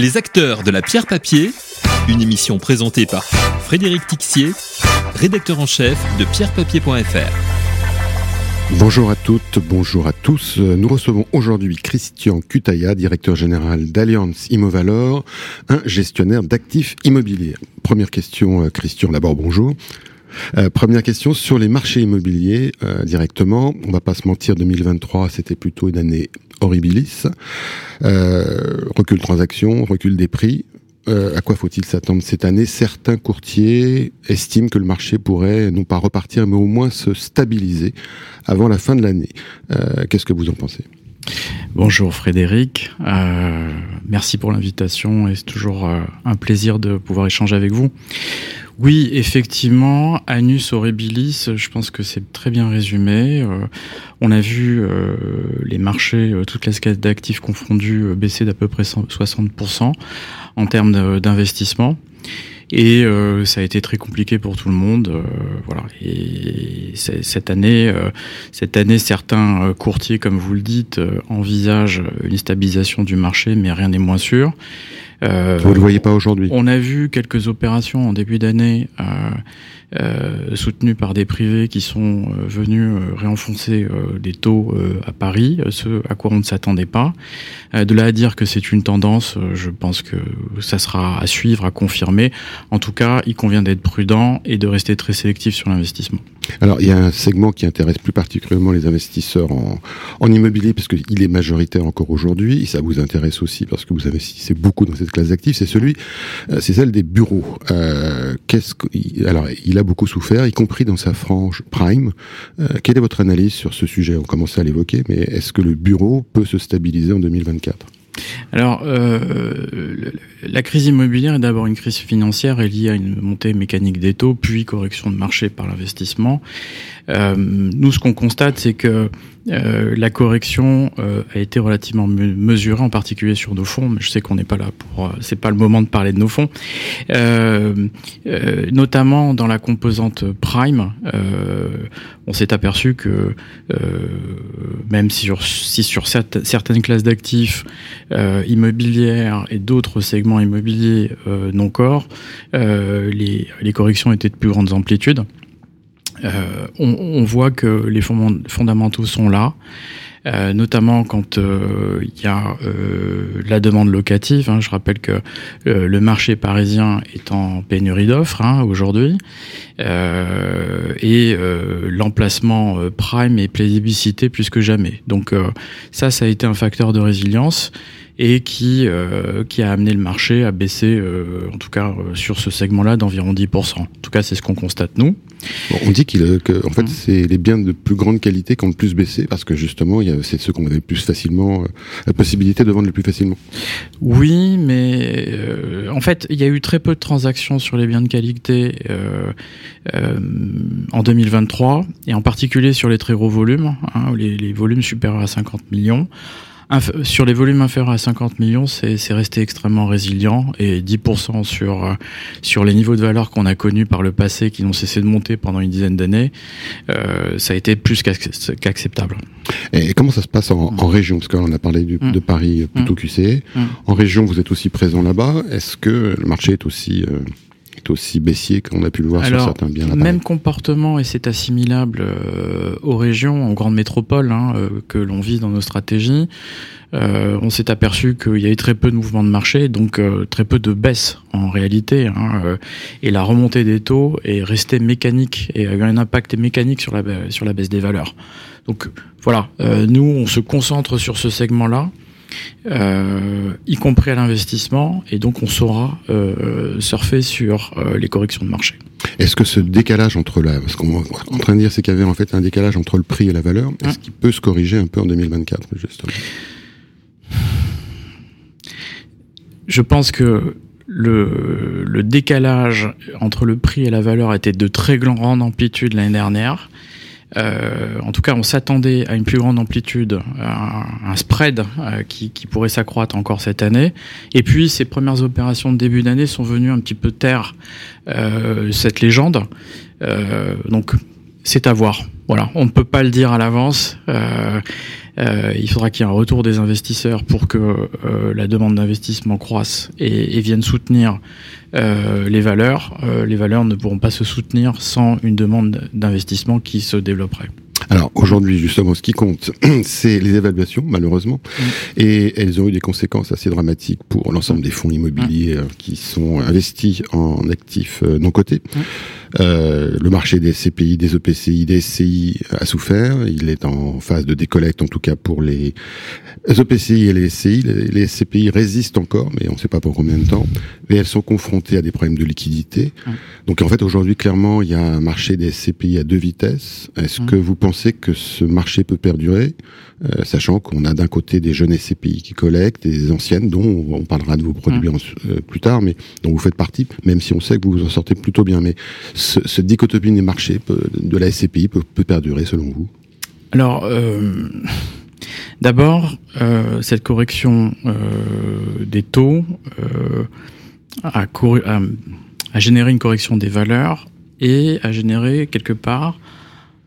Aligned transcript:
Les 0.00 0.16
acteurs 0.16 0.62
de 0.62 0.70
la 0.70 0.80
pierre 0.80 1.08
papier, 1.08 1.50
une 2.08 2.22
émission 2.22 2.58
présentée 2.58 3.04
par 3.04 3.24
Frédéric 3.24 4.06
Tixier, 4.06 4.52
rédacteur 5.16 5.58
en 5.58 5.66
chef 5.66 5.98
de 6.20 6.24
pierrepapier.fr. 6.24 7.32
Bonjour 8.78 9.10
à 9.10 9.16
toutes, 9.16 9.58
bonjour 9.58 10.06
à 10.06 10.12
tous. 10.12 10.58
Nous 10.58 10.86
recevons 10.86 11.26
aujourd'hui 11.32 11.74
Christian 11.74 12.40
Cutaya, 12.40 12.94
directeur 12.94 13.34
général 13.34 13.90
d'Alliance 13.90 14.46
Immovalor, 14.50 15.24
un 15.68 15.82
gestionnaire 15.84 16.44
d'actifs 16.44 16.94
immobiliers. 17.02 17.56
Première 17.82 18.12
question, 18.12 18.66
euh, 18.66 18.70
Christian, 18.70 19.10
d'abord 19.10 19.34
bonjour. 19.34 19.74
Euh, 20.56 20.70
première 20.70 21.02
question 21.02 21.34
sur 21.34 21.58
les 21.58 21.66
marchés 21.66 22.02
immobiliers 22.02 22.70
euh, 22.84 23.02
directement. 23.02 23.74
On 23.84 23.90
va 23.90 24.00
pas 24.00 24.14
se 24.14 24.28
mentir, 24.28 24.54
2023 24.54 25.28
c'était 25.28 25.56
plutôt 25.56 25.88
une 25.88 25.98
année 25.98 26.30
horribilis. 26.60 27.24
Euh, 28.04 28.84
recul 28.96 29.18
de 29.18 29.22
transactions, 29.22 29.84
recul 29.84 30.16
des 30.16 30.28
prix. 30.28 30.64
Euh, 31.08 31.36
à 31.36 31.40
quoi 31.40 31.56
faut-il 31.56 31.84
s'attendre 31.84 32.22
cette 32.22 32.44
année? 32.44 32.66
Certains 32.66 33.16
courtiers 33.16 34.12
estiment 34.28 34.68
que 34.68 34.78
le 34.78 34.84
marché 34.84 35.18
pourrait 35.18 35.70
non 35.70 35.84
pas 35.84 35.96
repartir, 35.96 36.46
mais 36.46 36.56
au 36.56 36.66
moins 36.66 36.90
se 36.90 37.14
stabiliser 37.14 37.94
avant 38.44 38.68
la 38.68 38.78
fin 38.78 38.94
de 38.94 39.02
l'année. 39.02 39.30
Euh, 39.70 40.04
Qu'est-ce 40.08 40.26
que 40.26 40.34
vous 40.34 40.50
en 40.50 40.54
pensez? 40.54 40.84
Bonjour 41.74 42.14
Frédéric, 42.14 42.90
merci 44.08 44.38
pour 44.38 44.50
l'invitation 44.50 45.28
et 45.28 45.34
c'est 45.34 45.44
toujours 45.44 45.86
un 45.86 46.36
plaisir 46.36 46.78
de 46.78 46.96
pouvoir 46.96 47.26
échanger 47.26 47.54
avec 47.54 47.70
vous. 47.70 47.90
Oui, 48.78 49.08
effectivement, 49.12 50.20
Anus 50.28 50.72
horribilis, 50.72 51.50
je 51.56 51.68
pense 51.68 51.90
que 51.90 52.04
c'est 52.04 52.32
très 52.32 52.50
bien 52.50 52.68
résumé. 52.68 53.42
Euh, 53.42 53.66
on 54.20 54.30
a 54.30 54.40
vu 54.40 54.80
euh, 54.80 55.16
les 55.64 55.78
marchés, 55.78 56.30
euh, 56.30 56.44
toutes 56.44 56.64
les 56.64 56.72
classes 56.72 57.00
d'actifs 57.00 57.40
confondus, 57.40 58.14
baisser 58.16 58.44
d'à 58.44 58.54
peu 58.54 58.68
près 58.68 58.84
60% 58.84 59.92
en 60.54 60.66
termes 60.66 61.18
d'investissement. 61.18 61.96
Et 62.70 63.06
ça 63.46 63.62
a 63.62 63.64
été 63.64 63.80
très 63.80 63.96
compliqué 63.96 64.38
pour 64.38 64.54
tout 64.54 64.68
le 64.68 64.74
monde. 64.74 65.22
voilà. 65.64 65.84
Et 66.02 66.92
cette 66.94 67.48
année, 67.48 67.90
cette 68.52 68.76
année, 68.76 68.98
certains 68.98 69.72
courtiers, 69.78 70.18
comme 70.18 70.36
vous 70.36 70.52
le 70.52 70.60
dites, 70.60 71.00
envisagent 71.30 72.02
une 72.22 72.36
stabilisation 72.36 73.04
du 73.04 73.16
marché, 73.16 73.54
mais 73.54 73.72
rien 73.72 73.88
n'est 73.88 73.96
moins 73.96 74.18
sûr. 74.18 74.52
Euh, 75.22 75.58
Vous 75.60 75.70
ne 75.70 75.74
le 75.74 75.80
voyez 75.80 75.98
pas 75.98 76.12
aujourd'hui 76.12 76.48
on 76.58 76.66
a 76.66 76.76
vu 76.76 77.08
quelques 77.08 77.46
opérations 77.46 78.08
en 78.08 78.12
début 78.12 78.38
d'année 78.38 78.88
euh, 79.00 79.04
euh, 80.00 80.56
soutenues 80.56 80.96
par 80.96 81.14
des 81.14 81.24
privés 81.24 81.68
qui 81.68 81.80
sont 81.80 82.26
euh, 82.30 82.46
venus 82.48 82.92
réenfoncer 83.16 83.86
des 84.20 84.32
taux 84.32 84.74
à 85.06 85.12
Paris, 85.12 85.60
ce 85.70 86.02
à 86.08 86.14
quoi 86.16 86.32
on 86.32 86.38
ne 86.38 86.42
s'attendait 86.42 86.86
pas. 86.86 87.12
De 87.72 87.94
là 87.94 88.06
à 88.06 88.12
dire 88.12 88.34
que 88.34 88.44
c'est 88.44 88.72
une 88.72 88.82
tendance, 88.82 89.38
je 89.54 89.70
pense 89.70 90.02
que 90.02 90.16
ça 90.60 90.78
sera 90.78 91.20
à 91.20 91.26
suivre, 91.26 91.64
à 91.64 91.70
confirmer. 91.70 92.32
En 92.70 92.78
tout 92.78 92.92
cas, 92.92 93.22
il 93.26 93.34
convient 93.34 93.62
d'être 93.62 93.80
prudent 93.80 94.40
et 94.44 94.58
de 94.58 94.66
rester 94.66 94.96
très 94.96 95.12
sélectif 95.12 95.54
sur 95.54 95.68
l'investissement. 95.68 96.20
Alors, 96.60 96.80
il 96.80 96.88
y 96.88 96.90
a 96.90 96.98
un 96.98 97.12
segment 97.12 97.52
qui 97.52 97.66
intéresse 97.66 97.98
plus 97.98 98.12
particulièrement 98.12 98.72
les 98.72 98.86
investisseurs 98.86 99.50
en, 99.52 100.32
immobilier, 100.32 100.74
parce 100.74 100.88
qu'il 100.88 101.22
est 101.22 101.28
majoritaire 101.28 101.86
encore 101.86 102.10
aujourd'hui. 102.10 102.66
Ça 102.66 102.80
vous 102.80 103.00
intéresse 103.00 103.42
aussi 103.42 103.66
parce 103.66 103.84
que 103.84 103.94
vous 103.94 104.06
investissez 104.06 104.54
beaucoup 104.54 104.84
dans 104.84 104.94
cette 104.94 105.10
classe 105.10 105.28
d'actifs. 105.28 105.56
C'est 105.56 105.66
celui, 105.66 105.96
euh, 106.50 106.60
c'est 106.60 106.74
celle 106.74 106.92
des 106.92 107.02
bureaux. 107.02 107.44
Euh, 107.70 108.34
qu'est-ce 108.46 108.74
que, 108.74 108.86
alors, 109.26 109.46
il 109.64 109.78
a 109.78 109.82
beaucoup 109.82 110.06
souffert, 110.06 110.46
y 110.46 110.52
compris 110.52 110.84
dans 110.84 110.96
sa 110.96 111.14
frange 111.14 111.62
prime. 111.70 112.12
Euh, 112.60 112.68
quelle 112.82 112.96
est 112.96 113.00
votre 113.00 113.20
analyse 113.20 113.52
sur 113.52 113.74
ce 113.74 113.86
sujet? 113.86 114.16
On 114.16 114.22
commençait 114.22 114.60
à 114.60 114.64
l'évoquer, 114.64 115.02
mais 115.08 115.16
est-ce 115.16 115.52
que 115.52 115.62
le 115.62 115.74
bureau 115.74 116.24
peut 116.32 116.44
se 116.44 116.58
stabiliser 116.58 117.12
en 117.12 117.20
2024 117.20 117.86
Alors, 118.52 118.82
euh, 118.84 120.10
la 120.42 120.62
crise 120.62 120.86
immobilière 120.86 121.34
est 121.34 121.38
d'abord 121.38 121.66
une 121.66 121.74
crise 121.74 121.96
financière 121.96 122.60
et 122.60 122.68
liée 122.68 122.90
à 122.90 122.94
une 122.94 123.20
montée 123.20 123.52
mécanique 123.52 124.00
des 124.00 124.14
taux, 124.14 124.34
puis 124.34 124.64
correction 124.64 125.10
de 125.10 125.16
marché 125.16 125.48
par 125.50 125.66
l'investissement. 125.66 126.40
Euh, 127.10 127.34
nous, 127.36 127.92
ce 127.92 127.98
qu'on 127.98 128.14
constate, 128.14 128.58
c'est 128.58 128.74
que 128.74 129.10
euh, 129.48 129.94
la 129.96 130.10
correction 130.10 130.90
euh, 130.98 131.22
a 131.34 131.38
été 131.38 131.58
relativement 131.58 132.06
me- 132.06 132.34
mesurée, 132.34 132.82
en 132.82 132.90
particulier 132.90 133.34
sur 133.34 133.54
nos 133.54 133.64
fonds. 133.64 133.88
Mais 133.88 134.00
je 134.00 134.10
sais 134.10 134.20
qu'on 134.20 134.34
n'est 134.34 134.44
pas 134.44 134.56
là 134.56 134.70
pour, 134.78 135.06
euh, 135.06 135.10
c'est 135.20 135.40
pas 135.40 135.50
le 135.50 135.56
moment 135.56 135.82
de 135.82 135.88
parler 135.88 136.12
de 136.12 136.18
nos 136.18 136.28
fonds. 136.28 136.48
Euh, 137.10 137.88
notamment 138.72 139.34
dans 139.34 139.46
la 139.46 139.58
composante 139.58 140.24
prime, 140.32 140.92
on 142.26 142.32
s'est 142.32 142.52
aperçu 142.52 142.94
que 142.94 143.34
même 144.90 145.10
si 145.10 145.26
sur, 145.26 145.42
si 145.42 145.82
sur 145.82 146.06
certaines 146.06 146.82
classes 146.82 147.02
d'actifs 147.02 147.64
immobilières 148.46 149.46
et 149.50 149.58
d'autres 149.58 150.00
segments 150.00 150.40
immobiliers 150.40 151.10
non 151.52 151.70
corps, 151.70 152.06
les, 152.52 153.48
les 153.60 153.72
corrections 153.72 154.12
étaient 154.12 154.28
de 154.28 154.36
plus 154.36 154.50
grandes 154.50 154.72
amplitudes. 154.72 155.24
Euh, 156.24 156.66
on, 156.78 157.22
voit 157.24 157.50
que 157.50 157.86
les 157.86 158.00
fondam- 158.00 158.42
fondamentaux 158.48 159.06
sont 159.06 159.28
là, 159.28 159.54
euh, 160.26 160.52
notamment 160.52 161.04
quand 161.04 161.38
euh, 161.38 162.00
il 162.02 162.22
y 162.22 162.26
a 162.26 162.56
la 163.46 163.60
demande 163.60 163.88
locative. 163.88 164.50
hein. 164.50 164.60
Je 164.60 164.70
rappelle 164.70 164.98
que 164.98 165.20
le 165.64 166.00
marché 166.00 166.36
parisien 166.36 167.00
est 167.14 167.32
en 167.32 167.62
pénurie 167.62 168.06
d'offres 168.06 168.42
hein, 168.42 168.62
aujourd'hui, 168.62 169.16
et 169.78 171.36
l'emplacement 171.88 172.78
prime 172.96 173.38
est 173.38 173.48
plébiscité 173.48 174.28
plus 174.28 174.50
que 174.50 174.60
jamais. 174.60 175.02
Donc 175.06 175.34
ça, 175.92 176.10
ça 176.10 176.24
a 176.24 176.28
été 176.28 176.46
un 176.46 176.54
facteur 176.54 176.92
de 176.92 177.00
résilience 177.00 177.72
et 178.18 178.40
qui, 178.40 178.88
a 178.88 179.70
amené 179.70 179.92
le 179.92 180.00
marché 180.00 180.44
à 180.44 180.50
baisser, 180.50 181.00
en 181.52 181.58
tout 181.58 181.70
cas 181.70 181.94
sur 182.14 182.38
ce 182.40 182.50
segment-là, 182.50 182.96
d'environ 182.96 183.32
10%. 183.32 183.78
En 183.80 183.86
tout 184.02 184.10
cas, 184.10 184.22
c'est 184.22 184.34
ce 184.34 184.42
qu'on 184.42 184.54
constate 184.56 184.98
nous. 184.98 185.16
On 185.86 185.90
dit 185.90 186.04
qu'il, 186.04 186.22
euh, 186.22 186.38
que, 186.38 186.66
en 186.66 186.70
fait, 186.70 186.88
c'est 186.88 187.26
les 187.26 187.38
biens 187.38 187.58
de 187.58 187.72
plus 187.72 187.94
grande 187.94 188.20
qualité 188.20 188.56
qui 188.56 188.64
ont 188.64 188.68
le 188.68 188.74
plus 188.74 188.94
baissé 188.94 189.26
parce 189.26 189.44
que 189.44 189.54
justement, 189.54 190.00
c'est 190.22 190.40
ceux 190.40 190.52
qu'on 190.52 190.66
avait 190.66 190.76
le 190.76 190.80
plus 190.80 191.04
facilement, 191.04 191.62
euh, 191.62 191.66
la 192.06 192.12
possibilité 192.12 192.64
de 192.64 192.72
vendre 192.72 192.86
le 192.86 192.92
plus 192.92 193.02
facilement. 193.02 193.36
Oui, 194.00 194.56
mais 194.58 195.26
euh, 195.28 195.90
en 195.90 196.00
fait, 196.00 196.26
il 196.30 196.40
y 196.40 196.44
a 196.44 196.48
eu 196.48 196.60
très 196.60 196.78
peu 196.78 196.94
de 196.94 197.00
transactions 197.00 197.58
sur 197.58 197.76
les 197.76 197.86
biens 197.86 198.02
de 198.02 198.08
qualité 198.08 198.76
en 200.92 201.02
2023, 201.02 201.86
et 202.06 202.14
en 202.14 202.22
particulier 202.22 202.72
sur 202.72 202.88
les 202.88 202.98
très 202.98 203.14
gros 203.14 203.28
volumes, 203.28 203.76
hein, 203.94 204.12
les 204.16 204.52
volumes 204.52 204.82
supérieurs 204.82 205.20
à 205.20 205.26
50 205.26 205.70
millions. 205.70 206.08
Inf- 206.70 207.02
sur 207.02 207.24
les 207.24 207.32
volumes 207.32 207.62
inférieurs 207.62 207.90
à 207.90 207.96
50 207.96 208.38
millions, 208.40 208.66
c'est 208.66 208.98
c'est 208.98 209.14
resté 209.14 209.40
extrêmement 209.40 209.86
résilient 209.86 210.52
et 210.58 210.82
10% 210.82 211.42
sur 211.42 211.84
euh, 211.84 211.94
sur 212.42 212.62
les 212.64 212.74
niveaux 212.74 212.94
de 212.94 213.00
valeur 213.00 213.30
qu'on 213.30 213.46
a 213.46 213.54
connus 213.54 213.86
par 213.86 214.02
le 214.02 214.12
passé, 214.12 214.50
qui 214.50 214.64
n'ont 214.64 214.74
cessé 214.74 215.00
de 215.00 215.06
monter 215.06 215.38
pendant 215.38 215.60
une 215.60 215.70
dizaine 215.70 215.96
d'années, 215.96 216.30
euh, 216.90 217.38
ça 217.38 217.54
a 217.54 217.56
été 217.56 217.74
plus 217.74 218.02
qu'ac- 218.02 218.54
qu'acceptable. 218.60 219.16
Et 219.72 219.94
comment 219.94 220.10
ça 220.10 220.20
se 220.20 220.28
passe 220.28 220.50
en, 220.50 220.74
en 220.76 220.86
région? 220.88 221.18
Parce 221.18 221.28
qu'on 221.28 221.50
a 221.52 221.58
parlé 221.58 221.84
du, 221.84 221.98
Mm. 222.00 222.12
de 222.12 222.18
Paris 222.20 222.62
euh, 222.62 222.66
plutôt 222.66 222.94
QC. 222.94 223.42
Mm. 223.56 223.60
En 223.86 223.94
région, 223.94 224.26
vous 224.26 224.38
êtes 224.38 224.50
aussi 224.52 224.68
présent 224.68 225.00
là-bas. 225.02 225.42
Est-ce 225.50 225.76
que 225.78 226.14
le 226.18 226.26
marché 226.26 226.52
est 226.52 226.66
aussi, 226.66 227.02
euh, 227.08 227.20
est 227.78 227.90
aussi 227.90 228.20
baissier 228.20 228.62
qu'on 228.62 228.82
a 228.84 228.90
pu 228.90 229.02
le 229.02 229.08
voir 229.08 229.24
sur 229.24 229.40
certains 229.40 229.68
biens 229.68 229.86
Même 229.94 230.20
comportement 230.20 230.98
et 230.98 231.04
c'est 231.04 231.26
assimilable 231.26 232.00
euh, 232.00 232.76
aux 232.82 232.96
régions, 232.96 233.50
aux 233.50 233.54
grandes 233.54 233.74
métropoles 233.74 234.32
hein, 234.32 234.52
euh, 234.56 234.68
que 234.88 234.98
l'on 234.98 235.20
vit 235.20 235.40
dans 235.40 235.48
nos 235.48 235.60
stratégies. 235.60 236.28
Euh, 236.94 237.38
on 237.42 237.50
s'est 237.50 237.70
aperçu 237.70 238.16
qu'il 238.16 238.38
y 238.38 238.46
avait 238.46 238.56
très 238.56 238.74
peu 238.74 238.90
de 238.90 238.96
mouvements 238.96 239.24
de 239.24 239.28
marché, 239.28 239.68
donc 239.68 240.00
très 240.30 240.44
peu 240.44 240.58
de 240.58 240.72
baisse 240.72 241.18
en 241.32 241.50
réalité. 241.50 242.06
hein, 242.06 242.58
et 243.02 243.10
la 243.10 243.22
remontée 243.22 243.64
des 243.64 243.80
taux 243.80 244.18
est 244.24 244.42
restée 244.42 244.78
mécanique 244.78 245.50
et 245.54 245.66
a 245.66 245.74
eu 245.74 245.82
un 245.82 245.96
impact 245.98 246.36
mécanique 246.36 246.80
sur 246.80 246.94
la, 246.94 247.02
sur 247.30 247.44
la 247.44 247.52
baisse 247.52 247.68
des 247.68 247.80
valeurs. 247.80 248.14
Donc 248.66 248.88
voilà, 249.22 249.48
nous 249.58 250.02
on 250.02 250.26
se 250.26 250.40
concentre 250.40 250.98
sur 250.98 251.18
ce 251.18 251.30
segment-là. 251.30 251.90
Euh, 252.66 253.52
y 253.66 253.76
compris 253.76 254.10
à 254.10 254.14
l'investissement, 254.14 255.02
et 255.10 255.18
donc 255.18 255.42
on 255.42 255.46
saura 255.46 255.98
euh, 256.10 256.80
surfer 256.80 257.22
sur 257.22 257.72
euh, 257.76 257.98
les 257.98 258.08
corrections 258.08 258.44
de 258.44 258.50
marché. 258.50 258.74
Est-ce 259.18 259.36
que 259.36 259.44
ce 259.44 259.60
décalage 259.60 260.16
entre 260.16 260.42
la, 260.42 260.60
parce 260.60 260.76
qu'on 260.76 261.02
est 261.02 261.32
en 261.32 261.38
train 261.38 261.54
de 261.54 261.60
dire 261.60 261.72
c'est 261.72 261.82
qu'il 261.82 261.94
y 261.94 261.96
avait 261.96 262.04
en 262.04 262.14
fait 262.14 262.34
un 262.34 262.40
décalage 262.40 262.76
entre 262.76 262.96
le 262.96 263.02
prix 263.02 263.28
et 263.28 263.32
la 263.32 263.40
valeur, 263.40 263.70
est-ce 263.84 263.98
Mm. 263.98 264.02
qu'il 264.02 264.12
peut 264.12 264.32
se 264.32 264.40
corriger 264.40 264.76
un 264.78 264.86
peu 264.86 265.00
en 265.00 265.06
2024 265.06 265.68
justement? 265.76 266.12
Je 269.66 269.82
pense 269.82 270.12
que 270.12 270.56
le, 270.86 271.84
le 271.86 272.02
décalage 272.02 272.88
entre 273.20 273.44
le 273.44 273.56
prix 273.56 273.82
et 273.84 273.90
la 273.90 274.00
valeur 274.00 274.32
était 274.34 274.52
de 274.52 274.66
très 274.68 274.96
grande 274.98 275.42
amplitude 275.42 275.94
l'année 275.94 276.12
dernière. 276.12 276.70
Euh, 277.36 278.00
en 278.02 278.12
tout 278.12 278.22
cas, 278.22 278.34
on 278.34 278.42
s'attendait 278.42 279.06
à 279.08 279.14
une 279.14 279.24
plus 279.24 279.38
grande 279.38 279.58
amplitude, 279.58 280.20
à 280.40 280.80
un, 280.80 281.12
un 281.12 281.16
spread 281.16 281.60
euh, 281.78 282.02
qui, 282.02 282.30
qui 282.30 282.46
pourrait 282.46 282.70
s'accroître 282.70 283.16
encore 283.16 283.40
cette 283.40 283.62
année. 283.62 283.92
Et 284.34 284.42
puis, 284.42 284.68
ces 284.68 284.84
premières 284.84 285.22
opérations 285.22 285.72
de 285.72 285.76
début 285.76 286.02
d'année 286.02 286.26
sont 286.26 286.42
venues 286.42 286.70
un 286.70 286.80
petit 286.80 286.94
peu 286.94 287.10
taire 287.10 287.54
euh, 288.08 288.72
cette 288.72 289.00
légende. 289.00 289.42
Euh, 290.02 290.54
donc, 290.68 290.92
c'est 291.44 291.66
à 291.66 291.72
voir. 291.72 292.02
Voilà, 292.28 292.50
on 292.54 292.64
ne 292.64 292.70
peut 292.70 292.84
pas 292.84 293.02
le 293.02 293.10
dire 293.10 293.32
à 293.32 293.38
l'avance. 293.38 293.98
Euh, 295.18 295.52
il 295.58 295.68
faudra 295.68 295.90
qu'il 295.90 296.04
y 296.04 296.08
ait 296.08 296.12
un 296.12 296.14
retour 296.14 296.42
des 296.42 296.58
investisseurs 296.58 297.24
pour 297.24 297.48
que 297.48 297.58
euh, 297.58 298.34
la 298.34 298.46
demande 298.46 298.76
d'investissement 298.76 299.36
croisse 299.36 299.90
et, 299.98 300.38
et, 300.38 300.40
vienne 300.40 300.62
soutenir 300.62 301.18
euh, 301.74 302.28
les 302.28 302.40
valeurs. 302.40 302.96
Les 303.26 303.36
valeurs 303.36 303.64
ne 303.64 303.74
pourront 303.74 303.98
pas 303.98 304.10
se 304.10 304.24
soutenir 304.24 304.80
sans 304.80 305.18
une 305.22 305.36
demande 305.36 305.88
d'investissement 305.92 306.60
qui 306.60 306.80
se 306.80 306.96
développerait. 306.96 307.48
Alors 307.90 308.10
aujourd'hui, 308.14 308.58
justement, 308.58 308.94
ce 308.94 309.02
qui 309.02 309.12
compte, 309.12 309.50
c'est 309.82 310.20
les 310.20 310.34
évaluations, 310.34 310.84
malheureusement, 310.86 311.40
mm. 311.58 311.62
et 311.96 312.40
elles 312.40 312.60
ont 312.60 312.68
eu 312.68 312.72
des 312.72 312.80
conséquences 312.80 313.32
assez 313.32 313.50
dramatiques 313.50 314.00
pour 314.08 314.32
l'ensemble 314.32 314.60
des 314.60 314.70
fonds 314.70 314.90
immobiliers 314.90 315.56
mm. 315.56 315.66
qui 315.78 315.96
sont 315.96 316.40
investis 316.40 317.02
en 317.12 317.48
actifs 317.50 318.02
non 318.02 318.30
cotés. 318.30 318.62
Mm. 318.74 318.80
Euh, 319.40 319.96
le 320.00 320.10
marché 320.10 320.40
des 320.40 320.52
SCPI, 320.52 320.96
des 320.96 321.14
EPCI, 321.14 321.66
des 321.66 321.80
SCI 321.80 322.40
a 322.50 322.64
souffert. 322.64 323.26
Il 323.26 323.48
est 323.48 323.64
en 323.64 324.00
phase 324.00 324.26
de 324.26 324.34
décollecte, 324.34 324.82
en 324.82 324.86
tout 324.86 324.98
cas 324.98 325.16
pour 325.16 325.42
les 325.42 325.74
EPCI 326.46 327.08
et 327.08 327.12
les 327.12 327.28
SCI. 327.28 327.62
Les, 327.62 328.06
SCPI 328.06 328.50
résistent 328.50 328.98
encore, 328.98 329.30
mais 329.38 329.48
on 329.48 329.54
ne 329.54 329.58
sait 329.58 329.68
pas 329.68 329.80
pour 329.80 329.94
combien 329.94 330.16
de 330.16 330.26
temps. 330.26 330.46
Mais 330.88 330.96
elles 330.96 331.06
sont 331.06 331.22
confrontées 331.22 331.76
à 331.76 331.82
des 331.82 331.92
problèmes 331.92 332.18
de 332.18 332.24
liquidité. 332.24 332.92
Donc 333.46 333.62
en 333.62 333.68
fait, 333.68 333.82
aujourd'hui, 333.82 334.16
clairement, 334.16 334.62
il 334.62 334.70
y 334.70 334.74
a 334.74 334.82
un 334.82 335.00
marché 335.00 335.36
des 335.36 335.50
SCPI 335.50 335.98
à 335.98 336.04
deux 336.04 336.16
vitesses. 336.16 336.90
Est-ce 336.96 337.20
que 337.20 337.36
vous 337.36 337.54
pensez 337.54 337.92
que 337.92 338.14
ce 338.14 338.44
marché 338.44 338.84
peut 338.84 338.96
perdurer? 338.96 339.54
Euh, 340.04 340.22
sachant 340.22 340.60
qu'on 340.60 340.84
a 340.84 340.94
d'un 340.94 341.08
côté 341.08 341.40
des 341.40 341.52
jeunes 341.52 341.76
SCPI 341.76 342.22
qui 342.22 342.32
collectent, 342.32 342.86
des 342.86 343.10
anciennes 343.10 343.48
dont 343.48 343.84
on 343.90 344.04
parlera 344.04 344.36
de 344.36 344.44
vos 344.44 344.52
produits 344.52 344.88
euh, 344.88 345.40
plus 345.40 345.58
tard, 345.58 345.82
mais 345.82 345.96
dont 346.22 346.30
vous 346.30 346.38
faites 346.38 346.54
partie, 346.54 346.86
même 347.04 347.20
si 347.20 347.32
on 347.32 347.40
sait 347.40 347.58
que 347.58 347.66
vous 347.66 347.72
vous 347.72 347.84
en 347.84 347.88
sortez 347.88 348.14
plutôt 348.14 348.44
bien. 348.44 348.60
Mais 348.60 348.76
ce, 349.18 349.40
ce 349.44 349.60
dichotomie 349.60 350.12
des 350.12 350.22
marchés 350.22 350.60
de 350.68 351.18
la 351.18 351.30
SCPI 351.30 351.68
peut, 351.68 351.82
perdurer 352.04 352.44
selon 352.44 352.70
vous? 352.70 352.88
Alors. 353.52 353.84
Euh... 353.84 354.48
D'abord, 355.60 356.16
euh, 356.40 356.82
cette 356.82 357.02
correction 357.02 357.74
euh, 357.84 357.92
des 358.86 359.02
taux 359.02 359.44
a, 361.02 361.26
généré 362.54 362.90
une 362.92 362.98
correction 362.98 363.36
des 363.36 363.48
valeurs 363.48 364.06
et 364.40 364.78
a 364.82 364.92
généré 364.92 365.48
quelque 365.48 365.72
part 365.72 366.18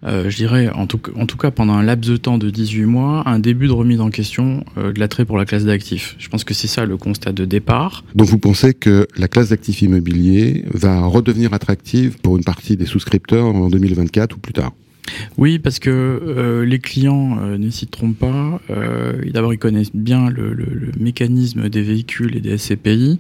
euh, 0.04 0.30
je 0.30 0.36
dirais, 0.36 0.70
en 0.70 0.88
tout, 0.88 1.00
en 1.16 1.26
tout 1.26 1.38
cas 1.38 1.52
pendant 1.52 1.74
un 1.74 1.84
laps 1.84 2.10
de 2.10 2.18
temps 2.18 2.38
de 2.38 2.50
18 2.50 2.86
mois, 2.86 3.24
un 3.28 3.40
début 3.40 3.68
de 3.68 3.72
remise 3.72 4.02
en 4.02 4.10
question 4.10 4.64
euh, 4.78 4.92
de 4.92 5.00
l'attrait 5.00 5.26
pour 5.26 5.38
la 5.38 5.46
classe 5.46 5.66
d'actifs. 5.66 6.16
Je 6.18 6.30
pense 6.30 6.44
que 6.44 6.54
c'est 6.54 6.68
ça 6.68 6.86
le 6.86 6.98
constat 6.98 7.32
de 7.32 7.46
départ. 7.46 8.04
Donc 8.16 8.28
vous 8.28 8.40
pensez 8.40 8.74
que 8.74 9.08
la 9.18 9.28
classe 9.28 9.50
d'actifs 9.50 9.82
immobiliers 9.82 10.66
va 10.74 11.02
redevenir 11.06 11.54
attractive 11.54 12.18
pour 12.20 12.38
une 12.38 12.44
partie 12.44 12.78
des 12.78 12.86
souscripteurs 12.86 13.46
en 13.46 13.70
2024 13.70 14.36
ou 14.36 14.40
plus 14.40 14.54
tard? 14.54 14.72
Oui, 15.38 15.60
parce 15.60 15.80
que 15.80 15.90
euh, 15.90 16.66
les 16.66 16.80
clients 16.80 17.38
euh, 17.42 17.58
ne 17.58 17.70
s'y 17.70 17.88
trompent 17.88 18.18
pas. 18.18 18.62
Euh, 18.70 19.14
D'abord, 19.32 19.54
ils 19.54 19.60
connaissent 19.60 19.96
bien 19.96 20.30
le, 20.30 20.56
mécanisme 21.00 21.70
des 21.70 21.82
véhicules 21.82 22.36
et 22.36 22.42
des 22.42 22.58
SCPI, 22.58 23.20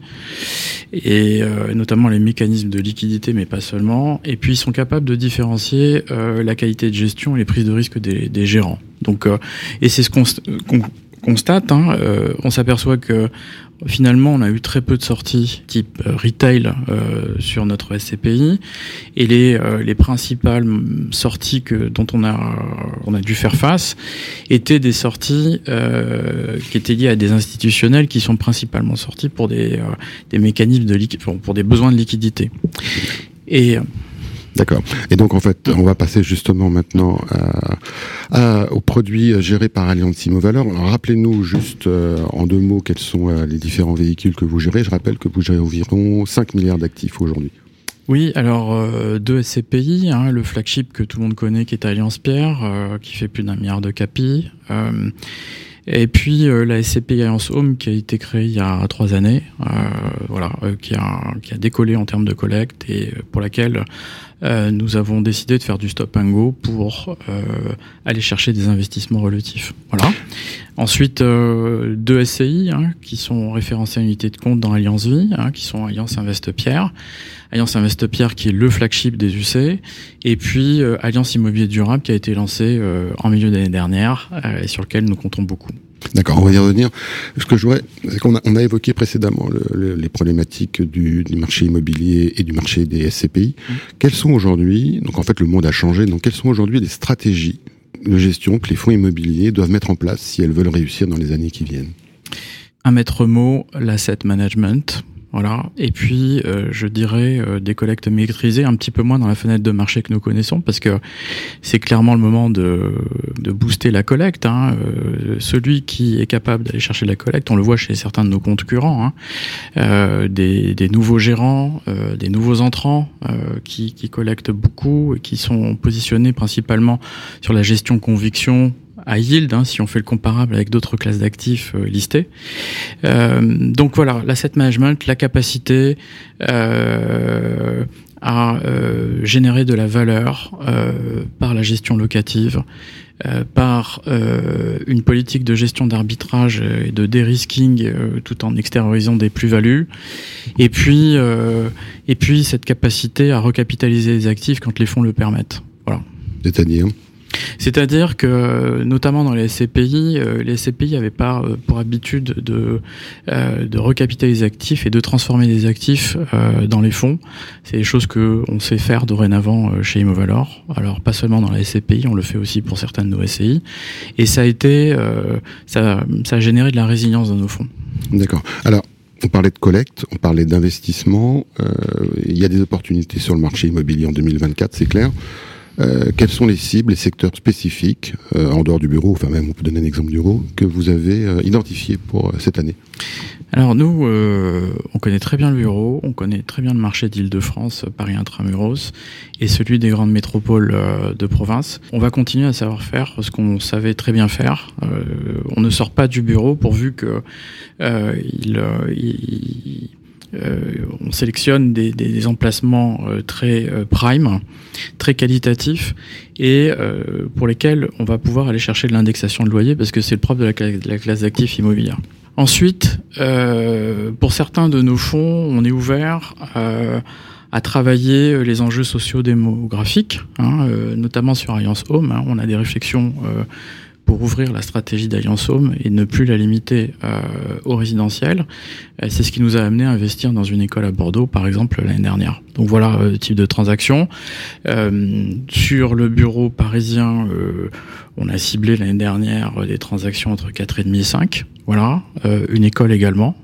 et 0.93 1.41
notamment 1.73 2.09
les 2.09 2.19
mécanismes 2.19 2.69
de 2.69 2.79
liquidité, 2.79 3.33
mais 3.33 3.45
pas 3.45 3.61
seulement. 3.61 4.21
Et 4.23 4.35
puis, 4.35 4.53
ils 4.53 4.57
sont 4.57 4.71
capables 4.71 5.05
de 5.05 5.15
différencier 5.15 6.03
la 6.09 6.55
qualité 6.55 6.89
de 6.89 6.95
gestion 6.95 7.35
et 7.35 7.39
les 7.39 7.45
prises 7.45 7.65
de 7.65 7.71
risque 7.71 7.97
des, 7.97 8.29
des 8.29 8.45
gérants. 8.45 8.79
Donc, 9.01 9.25
et 9.81 9.89
c'est 9.89 10.03
ce 10.03 10.09
qu'on 10.09 10.23
constate. 11.21 11.71
Hein, 11.71 11.97
on 12.43 12.49
s'aperçoit 12.49 12.97
que 12.97 13.29
Finalement, 13.87 14.35
on 14.35 14.41
a 14.41 14.49
eu 14.49 14.61
très 14.61 14.81
peu 14.81 14.95
de 14.95 15.01
sorties 15.01 15.63
type 15.65 16.03
euh, 16.05 16.15
retail 16.15 16.71
euh, 16.87 17.33
sur 17.39 17.65
notre 17.65 17.97
SCPI 17.97 18.59
et 19.15 19.25
les, 19.25 19.55
euh, 19.55 19.81
les 19.81 19.95
principales 19.95 20.67
sorties 21.09 21.63
que, 21.63 21.89
dont 21.89 22.05
on 22.13 22.23
a, 22.23 22.37
on 23.07 23.15
a 23.15 23.21
dû 23.21 23.33
faire 23.33 23.55
face 23.55 23.97
étaient 24.51 24.77
des 24.77 24.91
sorties 24.91 25.61
euh, 25.67 26.59
qui 26.69 26.77
étaient 26.77 26.93
liées 26.93 27.07
à 27.07 27.15
des 27.15 27.31
institutionnels 27.31 28.07
qui 28.07 28.19
sont 28.19 28.37
principalement 28.37 28.95
sortis 28.95 29.29
pour 29.29 29.47
des, 29.47 29.77
euh, 29.77 29.95
des 30.29 30.37
mécanismes 30.37 30.85
de 30.85 31.01
pour 31.41 31.55
des 31.55 31.63
besoins 31.63 31.91
de 31.91 31.97
liquidité. 31.97 32.51
Et 33.47 33.77
D'accord. 34.55 34.81
Et 35.09 35.15
donc 35.15 35.33
en 35.33 35.39
fait, 35.39 35.69
on 35.69 35.83
va 35.83 35.95
passer 35.95 36.23
justement 36.23 36.69
maintenant 36.69 37.19
à, 38.31 38.71
aux 38.71 38.81
produits 38.81 39.41
gérés 39.41 39.69
par 39.69 39.87
Allianz 39.89 40.25
Immovaleur. 40.25 40.65
Rappelez-nous 40.67 41.43
juste 41.43 41.87
euh, 41.87 42.17
en 42.33 42.45
deux 42.45 42.59
mots 42.59 42.81
quels 42.81 42.99
sont 42.99 43.29
euh, 43.29 43.45
les 43.45 43.57
différents 43.57 43.93
véhicules 43.93 44.35
que 44.35 44.45
vous 44.45 44.59
gérez. 44.59 44.83
Je 44.83 44.89
rappelle 44.89 45.17
que 45.17 45.27
vous 45.27 45.41
gérez 45.41 45.59
environ 45.59 46.25
5 46.25 46.53
milliards 46.53 46.77
d'actifs 46.77 47.21
aujourd'hui. 47.21 47.51
Oui, 48.07 48.31
alors 48.35 48.73
euh, 48.73 49.19
deux 49.19 49.41
SCPI, 49.41 50.09
hein, 50.11 50.31
le 50.31 50.43
flagship 50.43 50.91
que 50.91 51.03
tout 51.03 51.19
le 51.19 51.23
monde 51.23 51.35
connaît 51.35 51.65
qui 51.65 51.75
est 51.75 51.85
Alliance 51.85 52.17
Pierre, 52.17 52.59
euh, 52.63 52.97
qui 52.97 53.15
fait 53.15 53.27
plus 53.27 53.43
d'un 53.43 53.55
milliard 53.55 53.81
de 53.81 53.91
capi. 53.91 54.49
Et 55.87 56.07
puis 56.07 56.47
euh, 56.47 56.63
la 56.63 56.81
SCPI 56.81 57.23
Alliance 57.23 57.49
Home 57.49 57.77
qui 57.77 57.89
a 57.89 57.91
été 57.91 58.17
créée 58.17 58.45
il 58.45 58.51
y 58.51 58.59
a 58.59 58.85
trois 58.87 59.13
années, 59.13 59.43
euh, 59.61 59.65
voilà, 60.29 60.51
euh, 60.63 60.75
qui, 60.79 60.93
a, 60.95 61.33
qui 61.41 61.53
a 61.53 61.57
décollé 61.57 61.95
en 61.95 62.05
termes 62.05 62.25
de 62.25 62.33
collecte 62.33 62.85
et 62.89 63.13
pour 63.31 63.41
laquelle 63.41 63.83
nous 64.43 64.97
avons 64.97 65.21
décidé 65.21 65.59
de 65.59 65.63
faire 65.63 65.77
du 65.77 65.87
stop 65.87 66.17
and 66.17 66.31
go 66.31 66.51
pour 66.51 67.15
aller 68.05 68.21
chercher 68.21 68.53
des 68.53 68.69
investissements 68.69 69.19
relatifs. 69.21 69.71
Voilà. 69.91 70.11
Ensuite, 70.77 71.21
deux 71.21 72.25
SCI 72.25 72.71
hein, 72.73 72.89
qui 73.03 73.17
sont 73.17 73.51
référencés 73.51 73.99
à 73.99 74.03
unité 74.03 74.31
de 74.31 74.37
compte 74.37 74.59
dans 74.59 74.73
Alliance 74.73 75.05
Vie, 75.05 75.29
hein, 75.37 75.51
qui 75.51 75.63
sont 75.63 75.85
Alliance 75.85 76.17
Invest 76.17 76.51
Pierre, 76.53 76.91
Alliance 77.51 77.75
Invest 77.75 78.07
Pierre 78.07 78.35
qui 78.35 78.49
est 78.49 78.53
le 78.53 78.69
flagship 78.69 79.17
des 79.17 79.35
UC, 79.35 79.79
et 80.23 80.35
puis 80.35 80.81
euh, 80.81 80.97
Alliance 81.01 81.35
Immobilier 81.35 81.67
Durable 81.67 82.03
qui 82.03 82.11
a 82.11 82.15
été 82.15 82.33
lancé 82.33 82.77
euh, 82.79 83.11
en 83.17 83.29
milieu 83.29 83.51
d'année 83.51 83.69
dernière 83.69 84.29
et 84.61 84.67
sur 84.67 84.81
lequel 84.81 85.05
nous 85.05 85.15
comptons 85.15 85.43
beaucoup. 85.43 85.71
D'accord, 86.15 86.41
on 86.41 86.45
va 86.45 86.51
y 86.51 86.57
revenir. 86.57 86.89
Ce 87.37 87.45
que 87.45 87.57
je 87.57 87.67
voudrais, 87.67 87.81
c'est 88.09 88.19
qu'on 88.19 88.35
a, 88.35 88.41
on 88.45 88.55
a 88.55 88.63
évoqué 88.63 88.93
précédemment 88.93 89.47
le, 89.49 89.63
le, 89.73 89.95
les 89.95 90.09
problématiques 90.09 90.81
du, 90.81 91.23
du, 91.23 91.35
marché 91.35 91.65
immobilier 91.65 92.33
et 92.37 92.43
du 92.43 92.53
marché 92.53 92.85
des 92.85 93.09
SCPI. 93.09 93.55
Mmh. 93.55 93.73
Quelles 93.99 94.13
sont 94.13 94.31
aujourd'hui, 94.31 94.99
donc 95.01 95.19
en 95.19 95.23
fait 95.23 95.39
le 95.39 95.45
monde 95.45 95.65
a 95.65 95.71
changé, 95.71 96.05
donc 96.05 96.21
quelles 96.21 96.33
sont 96.33 96.49
aujourd'hui 96.49 96.79
les 96.79 96.87
stratégies 96.87 97.59
de 98.03 98.17
gestion 98.17 98.59
que 98.59 98.69
les 98.69 98.75
fonds 98.75 98.91
immobiliers 98.91 99.51
doivent 99.51 99.69
mettre 99.69 99.89
en 99.89 99.95
place 99.95 100.21
si 100.21 100.41
elles 100.41 100.51
veulent 100.51 100.69
réussir 100.69 101.07
dans 101.07 101.17
les 101.17 101.31
années 101.31 101.51
qui 101.51 101.63
viennent? 101.63 101.91
Un 102.83 102.91
maître 102.91 103.25
mot, 103.27 103.67
l'asset 103.79 104.19
management. 104.25 105.03
Voilà. 105.31 105.69
Et 105.77 105.91
puis, 105.91 106.41
euh, 106.45 106.67
je 106.71 106.87
dirais 106.87 107.39
euh, 107.39 107.59
des 107.59 107.73
collectes 107.73 108.07
maîtrisées, 108.09 108.65
un 108.65 108.75
petit 108.75 108.91
peu 108.91 109.01
moins 109.01 109.17
dans 109.17 109.27
la 109.27 109.35
fenêtre 109.35 109.63
de 109.63 109.71
marché 109.71 110.01
que 110.01 110.11
nous 110.11 110.19
connaissons, 110.19 110.59
parce 110.59 110.79
que 110.79 110.99
c'est 111.61 111.79
clairement 111.79 112.15
le 112.15 112.19
moment 112.19 112.49
de, 112.49 112.93
de 113.39 113.51
booster 113.51 113.91
la 113.91 114.03
collecte. 114.03 114.45
Hein. 114.45 114.75
Euh, 114.85 115.35
celui 115.39 115.83
qui 115.83 116.21
est 116.21 116.25
capable 116.25 116.65
d'aller 116.65 116.79
chercher 116.79 117.05
la 117.05 117.15
collecte, 117.15 117.49
on 117.49 117.55
le 117.55 117.63
voit 117.63 117.77
chez 117.77 117.95
certains 117.95 118.25
de 118.25 118.29
nos 118.29 118.39
concurrents, 118.39 119.05
hein. 119.05 119.13
Euh, 119.77 120.27
des, 120.27 120.75
des, 120.75 120.89
nouveaux 120.89 121.19
gérants, 121.19 121.81
euh, 121.87 122.15
des 122.15 122.29
nouveaux 122.29 122.61
entrants 122.61 123.09
euh, 123.29 123.59
qui, 123.63 123.93
qui 123.93 124.09
collectent 124.09 124.51
beaucoup 124.51 125.15
et 125.15 125.19
qui 125.19 125.37
sont 125.37 125.75
positionnés 125.75 126.33
principalement 126.33 126.99
sur 127.41 127.53
la 127.53 127.63
gestion 127.63 127.99
conviction 127.99 128.73
à 129.05 129.19
yield, 129.19 129.53
hein, 129.53 129.63
si 129.63 129.81
on 129.81 129.87
fait 129.87 129.99
le 129.99 130.05
comparable 130.05 130.55
avec 130.55 130.69
d'autres 130.69 130.97
classes 130.97 131.19
d'actifs 131.19 131.73
euh, 131.75 131.85
listées. 131.85 132.27
Euh, 133.03 133.41
donc 133.41 133.95
voilà, 133.95 134.21
l'asset 134.25 134.51
management, 134.55 135.05
la 135.05 135.15
capacité 135.15 135.97
euh, 136.49 137.85
à 138.21 138.57
euh, 138.57 139.25
générer 139.25 139.65
de 139.65 139.73
la 139.73 139.87
valeur 139.87 140.59
euh, 140.67 141.23
par 141.39 141.53
la 141.53 141.63
gestion 141.63 141.97
locative, 141.97 142.63
par 143.53 144.01
une 144.87 145.03
politique 145.03 145.43
de 145.43 145.53
gestion 145.53 145.85
d'arbitrage 145.85 146.59
et 146.59 146.91
de 146.91 147.05
dérisking 147.05 147.91
tout 148.23 148.43
en 148.43 148.55
extériorisant 148.55 149.15
des 149.15 149.29
plus-values, 149.29 149.87
et 150.57 150.69
puis 150.69 151.15
et 152.07 152.15
puis 152.15 152.43
cette 152.43 152.65
capacité 152.65 153.31
à 153.31 153.37
recapitaliser 153.37 154.13
les 154.13 154.25
actifs 154.25 154.59
quand 154.59 154.79
les 154.79 154.87
fonds 154.87 155.03
le 155.03 155.13
permettent. 155.13 155.61
Voilà. 155.85 156.01
C'est-à-dire 156.43 156.87
c'est-à-dire 157.61 158.17
que, 158.17 158.83
notamment 158.83 159.23
dans 159.23 159.33
les 159.33 159.47
SCPI, 159.47 160.17
euh, 160.17 160.43
les 160.43 160.57
SCPI 160.57 160.93
n'avaient 160.93 161.09
pas 161.09 161.41
euh, 161.41 161.55
pour 161.67 161.79
habitude 161.79 162.33
de, 162.37 162.81
euh, 163.29 163.65
de 163.65 163.77
recapitaliser 163.77 164.41
les 164.41 164.43
actifs 164.43 164.85
et 164.85 164.89
de 164.89 164.99
transformer 164.99 165.47
les 165.47 165.65
actifs 165.65 166.17
dans 166.67 166.81
les 166.81 166.91
fonds. 166.91 167.19
C'est 167.63 167.77
des 167.77 167.83
choses 167.83 168.07
que 168.07 168.43
on 168.47 168.59
sait 168.59 168.77
faire 168.77 169.05
dorénavant 169.05 169.83
chez 169.83 169.99
Immovalor. 169.99 170.63
Alors 170.75 171.01
pas 171.01 171.13
seulement 171.13 171.41
dans 171.41 171.51
la 171.51 171.63
SCPI, 171.63 172.07
on 172.07 172.13
le 172.13 172.21
fait 172.21 172.37
aussi 172.37 172.61
pour 172.61 172.77
certaines 172.77 173.09
de 173.09 173.15
nos 173.15 173.25
SCI. 173.25 173.61
Et 174.17 174.25
ça 174.25 174.41
a 174.41 174.45
été, 174.45 174.95
ça, 175.65 176.03
a 176.31 176.39
généré 176.39 176.71
de 176.71 176.75
la 176.75 176.85
résilience 176.85 177.29
dans 177.29 177.35
nos 177.35 177.47
fonds. 177.47 177.67
D'accord. 178.11 178.43
Alors. 178.65 178.83
On 179.23 179.27
parlait 179.27 179.51
de 179.51 179.59
collecte, 179.59 180.03
on 180.11 180.15
parlait 180.15 180.45
d'investissement. 180.45 181.45
Il 182.25 182.39
y 182.39 182.43
a 182.43 182.47
des 182.47 182.59
opportunités 182.59 183.19
sur 183.19 183.35
le 183.35 183.39
marché 183.39 183.67
immobilier 183.67 184.07
en 184.07 184.11
2024, 184.11 184.73
c'est 184.73 184.87
clair. 184.87 185.11
Euh, 185.79 186.11
quelles 186.15 186.29
sont 186.29 186.45
les 186.45 186.55
cibles, 186.55 186.91
les 186.91 186.97
secteurs 186.97 187.31
spécifiques, 187.35 188.13
euh, 188.35 188.49
en 188.51 188.63
dehors 188.63 188.79
du 188.79 188.87
bureau, 188.87 189.11
enfin 189.11 189.29
même 189.29 189.49
on 189.49 189.53
peut 189.53 189.63
donner 189.63 189.79
un 189.79 189.85
exemple 189.85 190.09
du 190.09 190.17
bureau, 190.17 190.43
que 190.55 190.65
vous 190.65 190.89
avez 190.89 191.25
euh, 191.25 191.41
identifié 191.43 191.97
pour 191.97 192.33
cette 192.39 192.59
année? 192.59 192.75
Alors 193.53 193.75
nous, 193.75 194.07
on 194.93 194.99
connaît 194.99 195.19
très 195.19 195.35
bien 195.35 195.51
le 195.51 195.57
bureau, 195.57 195.99
on 196.03 196.13
connaît 196.13 196.41
très 196.41 196.61
bien 196.61 196.71
le 196.73 196.79
marché 196.79 197.09
d'Île-de-France, 197.09 197.83
Paris 197.97 198.15
Intramuros, 198.15 198.93
et 199.41 199.49
celui 199.49 199.77
des 199.77 199.89
grandes 199.89 200.11
métropoles 200.11 200.73
de 201.19 201.25
province. 201.25 201.81
On 201.91 201.99
va 201.99 202.11
continuer 202.11 202.45
à 202.45 202.53
savoir 202.53 202.81
faire 202.81 203.13
ce 203.19 203.29
qu'on 203.29 203.59
savait 203.59 203.93
très 203.93 204.13
bien 204.13 204.29
faire. 204.29 204.73
on 205.57 205.59
ne 205.59 205.69
sort 205.69 205.91
pas 205.91 206.07
du 206.07 206.21
bureau 206.21 206.55
pourvu 206.55 206.93
que 206.93 207.23
il, 207.81 208.63
il 208.95 209.89
on 210.33 211.11
sélectionne 211.11 211.73
des, 211.73 211.91
des, 211.91 212.27
emplacements 212.27 213.01
euh, 213.07 213.21
très 213.21 213.69
euh, 213.69 213.85
prime, 213.85 214.39
très 214.97 215.13
qualitatifs 215.13 215.93
et 216.37 216.71
pour 217.35 217.45
lesquels 217.45 217.89
on 217.99 218.03
va 218.03 218.17
pouvoir 218.17 218.47
aller 218.47 218.57
chercher 218.57 218.87
de 218.87 218.93
l'indexation 218.93 219.43
de 219.43 219.49
loyer 219.49 219.75
parce 219.75 219.91
que 219.91 220.01
c'est 220.01 220.15
le 220.15 220.21
propre 220.21 220.41
de 220.41 220.45
la, 220.45 220.97
classe 220.97 221.21
d'actifs 221.21 221.59
immobiliers. 221.59 221.93
Ensuite, 222.35 222.97
pour 224.19 224.33
certains 224.33 224.67
de 224.67 224.81
nos 224.81 224.97
fonds, 224.97 225.19
on 225.19 225.63
est 225.63 225.69
ouvert 225.69 226.33
à 227.51 227.61
travailler 227.61 228.43
les 228.43 228.61
enjeux 228.61 228.83
sociodémographiques, 228.83 230.21
hein, 230.39 230.65
notamment 230.95 231.35
sur 231.35 231.53
Alliance 231.53 231.83
Home. 231.89 232.11
Hein. 232.11 232.23
on 232.25 232.39
a 232.39 232.47
des 232.47 232.55
réflexions 232.55 233.13
pour 234.11 234.23
ouvrir 234.23 234.51
la 234.51 234.61
stratégie 234.61 235.07
d'Alliance 235.07 235.47
Home 235.47 235.73
et 235.81 235.89
ne 235.89 236.03
plus 236.03 236.25
la 236.25 236.35
limiter 236.35 236.93
euh, 237.05 237.21
au 237.63 237.77
résidentiel. 237.77 238.45
C'est 239.07 239.23
ce 239.23 239.31
qui 239.31 239.41
nous 239.41 239.55
a 239.55 239.61
amené 239.61 239.85
à 239.85 239.91
investir 239.91 240.33
dans 240.33 240.43
une 240.43 240.61
école 240.61 240.83
à 240.83 240.91
Bordeaux, 240.91 241.27
par 241.27 241.47
exemple, 241.47 241.81
l'année 241.81 242.03
dernière. 242.03 242.41
Donc 242.55 242.67
voilà 242.67 242.99
euh, 242.99 243.17
type 243.17 243.35
de 243.35 243.45
transaction. 243.45 244.07
Euh, 244.67 245.33
sur 245.49 245.95
le 245.95 246.09
bureau 246.09 246.49
parisien, 246.49 247.27
euh, 247.27 247.69
on 248.17 248.29
a 248.29 248.37
ciblé 248.37 248.75
l'année 248.77 248.97
dernière 248.97 249.65
des 249.65 249.77
transactions 249.77 250.31
entre 250.31 250.51
4,5 250.51 250.95
et 250.95 251.03
5. 251.03 251.45
Voilà, 251.67 252.01
une 252.49 252.65
école 252.65 252.91
également, 252.91 253.37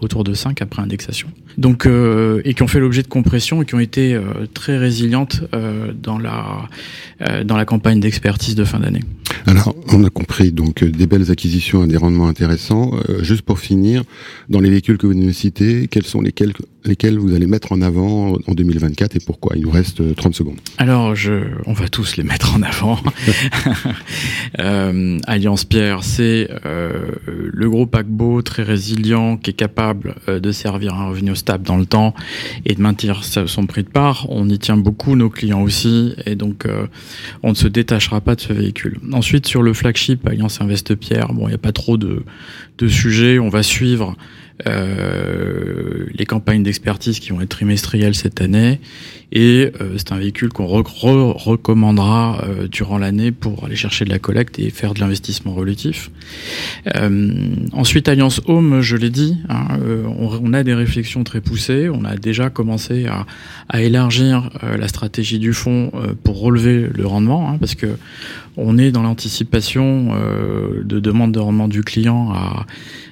autour 0.00 0.24
de 0.24 0.32
5 0.32 0.62
après 0.62 0.80
indexation. 0.80 1.28
Donc, 1.58 1.86
et 1.86 2.54
qui 2.54 2.62
ont 2.62 2.68
fait 2.68 2.80
l'objet 2.80 3.02
de 3.02 3.08
compression 3.08 3.60
et 3.60 3.66
qui 3.66 3.74
ont 3.74 3.80
été 3.80 4.18
très 4.54 4.78
résilientes 4.78 5.42
dans 6.00 6.16
la 6.16 6.68
dans 7.44 7.56
la 7.56 7.64
campagne 7.66 8.00
d'expertise 8.00 8.54
de 8.54 8.64
fin 8.64 8.78
d'année. 8.78 9.02
Alors, 9.46 9.74
on 9.88 10.02
a 10.04 10.10
compris 10.10 10.52
donc 10.52 10.84
des 10.84 11.06
belles 11.06 11.30
acquisitions 11.30 11.82
à 11.82 11.86
des 11.86 11.98
rendements 11.98 12.28
intéressants. 12.28 12.92
juste 13.20 13.42
pour 13.42 13.58
finir, 13.58 14.04
dans 14.48 14.60
les 14.60 14.70
véhicules 14.70 14.96
que 14.96 15.06
vous 15.06 15.14
nous 15.14 15.32
citez, 15.32 15.88
quels 15.88 16.06
sont 16.06 16.22
lesquels 16.22 16.54
lesquels 16.86 17.18
vous 17.18 17.34
allez 17.34 17.46
mettre 17.46 17.72
en 17.72 17.80
avant 17.82 18.36
en 18.46 18.54
2024 18.54 19.16
et 19.16 19.20
pourquoi? 19.20 19.56
Il 19.56 19.62
nous 19.62 19.70
reste 19.70 20.14
30 20.14 20.34
secondes. 20.34 20.56
Alors, 20.78 21.14
je, 21.14 21.44
on 21.66 21.72
va 21.72 21.88
tous 21.88 22.16
les 22.16 22.22
mettre 22.22 22.54
en 22.54 22.62
avant. 22.62 22.98
euh, 24.60 25.18
Alliance 25.26 25.64
Pierre, 25.64 26.04
c'est 26.04 26.48
euh, 26.64 27.06
le 27.26 27.70
gros 27.70 27.86
paquebot 27.86 28.42
très 28.42 28.62
résilient 28.62 29.36
qui 29.36 29.50
est 29.50 29.54
capable 29.54 30.14
euh, 30.28 30.40
de 30.40 30.52
servir 30.52 30.94
un 30.94 31.08
revenu 31.08 31.34
stable 31.34 31.64
dans 31.64 31.76
le 31.76 31.86
temps 31.86 32.14
et 32.64 32.74
de 32.74 32.80
maintenir 32.80 33.24
son 33.24 33.66
prix 33.66 33.82
de 33.82 33.88
part. 33.88 34.26
On 34.28 34.48
y 34.48 34.58
tient 34.58 34.76
beaucoup, 34.76 35.16
nos 35.16 35.30
clients 35.30 35.62
aussi, 35.62 36.14
et 36.24 36.34
donc 36.34 36.66
euh, 36.66 36.86
on 37.42 37.50
ne 37.50 37.54
se 37.54 37.68
détachera 37.68 38.20
pas 38.20 38.34
de 38.34 38.40
ce 38.40 38.52
véhicule. 38.52 38.98
Ensuite, 39.12 39.46
sur 39.46 39.62
le 39.62 39.72
flagship 39.72 40.26
Alliance 40.26 40.60
Investe 40.60 40.94
Pierre, 40.94 41.32
bon, 41.32 41.46
il 41.46 41.50
n'y 41.50 41.54
a 41.54 41.58
pas 41.58 41.72
trop 41.72 41.96
de, 41.96 42.22
de 42.78 42.88
sujets. 42.88 43.38
On 43.38 43.48
va 43.48 43.62
suivre 43.62 44.14
euh, 44.14 44.45
les 44.64 46.26
campagnes 46.26 46.62
d'expertise 46.62 47.20
qui 47.20 47.30
vont 47.30 47.40
être 47.40 47.50
trimestrielles 47.50 48.14
cette 48.14 48.40
année. 48.40 48.80
Et 49.32 49.72
euh, 49.80 49.94
c'est 49.96 50.12
un 50.12 50.18
véhicule 50.18 50.50
qu'on 50.50 50.66
recommandera 50.66 52.44
euh, 52.44 52.68
durant 52.68 52.96
l'année 52.96 53.32
pour 53.32 53.64
aller 53.64 53.74
chercher 53.74 54.04
de 54.04 54.10
la 54.10 54.20
collecte 54.20 54.58
et 54.60 54.70
faire 54.70 54.94
de 54.94 55.00
l'investissement 55.00 55.52
relatif. 55.52 56.10
ensuite, 57.72 58.08
Alliance 58.08 58.40
Home, 58.46 58.80
je 58.80 58.96
l'ai 58.96 59.10
dit, 59.10 59.36
hein, 59.48 59.66
on, 60.18 60.52
a 60.52 60.62
des 60.62 60.74
réflexions 60.74 61.24
très 61.24 61.40
poussées. 61.40 61.88
On 61.88 62.04
a 62.04 62.16
déjà 62.16 62.50
commencé 62.50 63.06
à, 63.06 63.26
à 63.68 63.82
élargir 63.82 64.50
la 64.62 64.88
stratégie 64.88 65.38
du 65.38 65.52
fonds 65.52 65.90
pour 66.22 66.40
relever 66.40 66.88
le 66.94 67.06
rendement, 67.06 67.50
hein, 67.50 67.56
parce 67.58 67.74
que 67.74 67.96
on 68.56 68.78
est 68.78 68.90
dans 68.90 69.02
l'anticipation 69.02 70.14
de 70.82 71.00
demande 71.00 71.32
de 71.32 71.38
rendement 71.40 71.68
du 71.68 71.82
client 71.82 72.32
à 72.32 72.66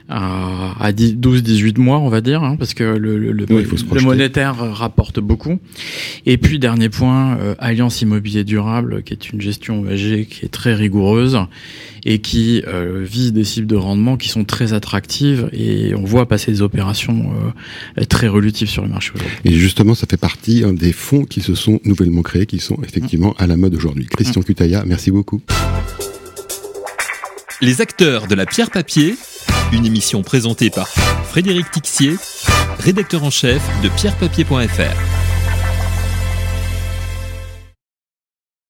à, 0.09 0.75
à 0.81 0.93
12-18 1.35 1.81
mois, 1.81 1.99
on 1.99 2.09
va 2.09 2.21
dire, 2.21 2.43
hein, 2.43 2.57
parce 2.57 2.75
que 2.75 2.85
le, 2.85 3.19
le, 3.19 3.33
le, 3.33 4.01
monétaire 4.03 4.57
rapporte 4.57 5.21
beaucoup. 5.21 5.59
Et 6.27 6.39
puis, 6.39 6.59
dernier 6.59 6.89
point, 6.89 7.39
euh, 7.39 7.55
Alliance 7.59 8.03
Immobilier 8.03 8.45
Durable, 8.45 9.03
qui 9.03 9.15
est 9.15 9.31
une 9.31 9.41
gestion 9.41 9.89
ESG 9.89 10.27
qui 10.29 10.45
est 10.45 10.51
très 10.51 10.75
rigoureuse 10.75 11.39
et 12.05 12.19
qui 12.19 12.63
euh, 12.67 13.03
vise 13.03 13.33
des 13.33 13.45
cibles 13.45 13.67
de 13.67 13.77
rendement 13.77 14.17
qui 14.17 14.29
sont 14.29 14.45
très 14.45 14.73
attractives 14.75 15.49
et 15.53 15.95
on 15.95 16.05
voit 16.05 16.29
passer 16.29 16.53
des 16.53 16.63
opérations 16.63 17.33
euh, 17.99 18.05
très 18.05 18.29
relutives 18.29 18.69
sur 18.69 18.83
le 18.83 18.89
marché 18.89 19.13
aujourd'hui. 19.15 19.39
Et 19.45 19.55
justement, 19.55 19.95
ça 19.95 20.07
fait 20.09 20.19
partie 20.19 20.63
des 20.75 20.93
fonds 20.93 21.25
qui 21.25 21.41
se 21.41 21.55
sont 21.55 21.81
nouvellement 21.85 22.23
créés, 22.23 22.47
qui 22.47 22.59
sont 22.59 22.79
effectivement 22.87 23.35
à 23.39 23.47
la 23.47 23.57
mode 23.57 23.75
aujourd'hui. 23.75 24.07
Christian 24.07 24.43
mmh. 24.43 24.45
Cutaya, 24.45 24.85
merci 24.87 25.11
beaucoup. 25.11 25.41
Les 27.61 27.81
acteurs 27.81 28.27
de 28.27 28.35
la 28.35 28.45
pierre 28.47 28.71
papier 28.71 29.15
une 29.75 29.87
émission 29.87 30.23
présentée 30.23 30.71
par 30.71 30.89
Frédéric 30.89 31.71
Tixier, 31.71 32.17
rédacteur 32.79 33.25
en 33.25 33.31
chef 33.31 33.63
de 33.83 33.89
pierrepapier.fr. 33.89 35.14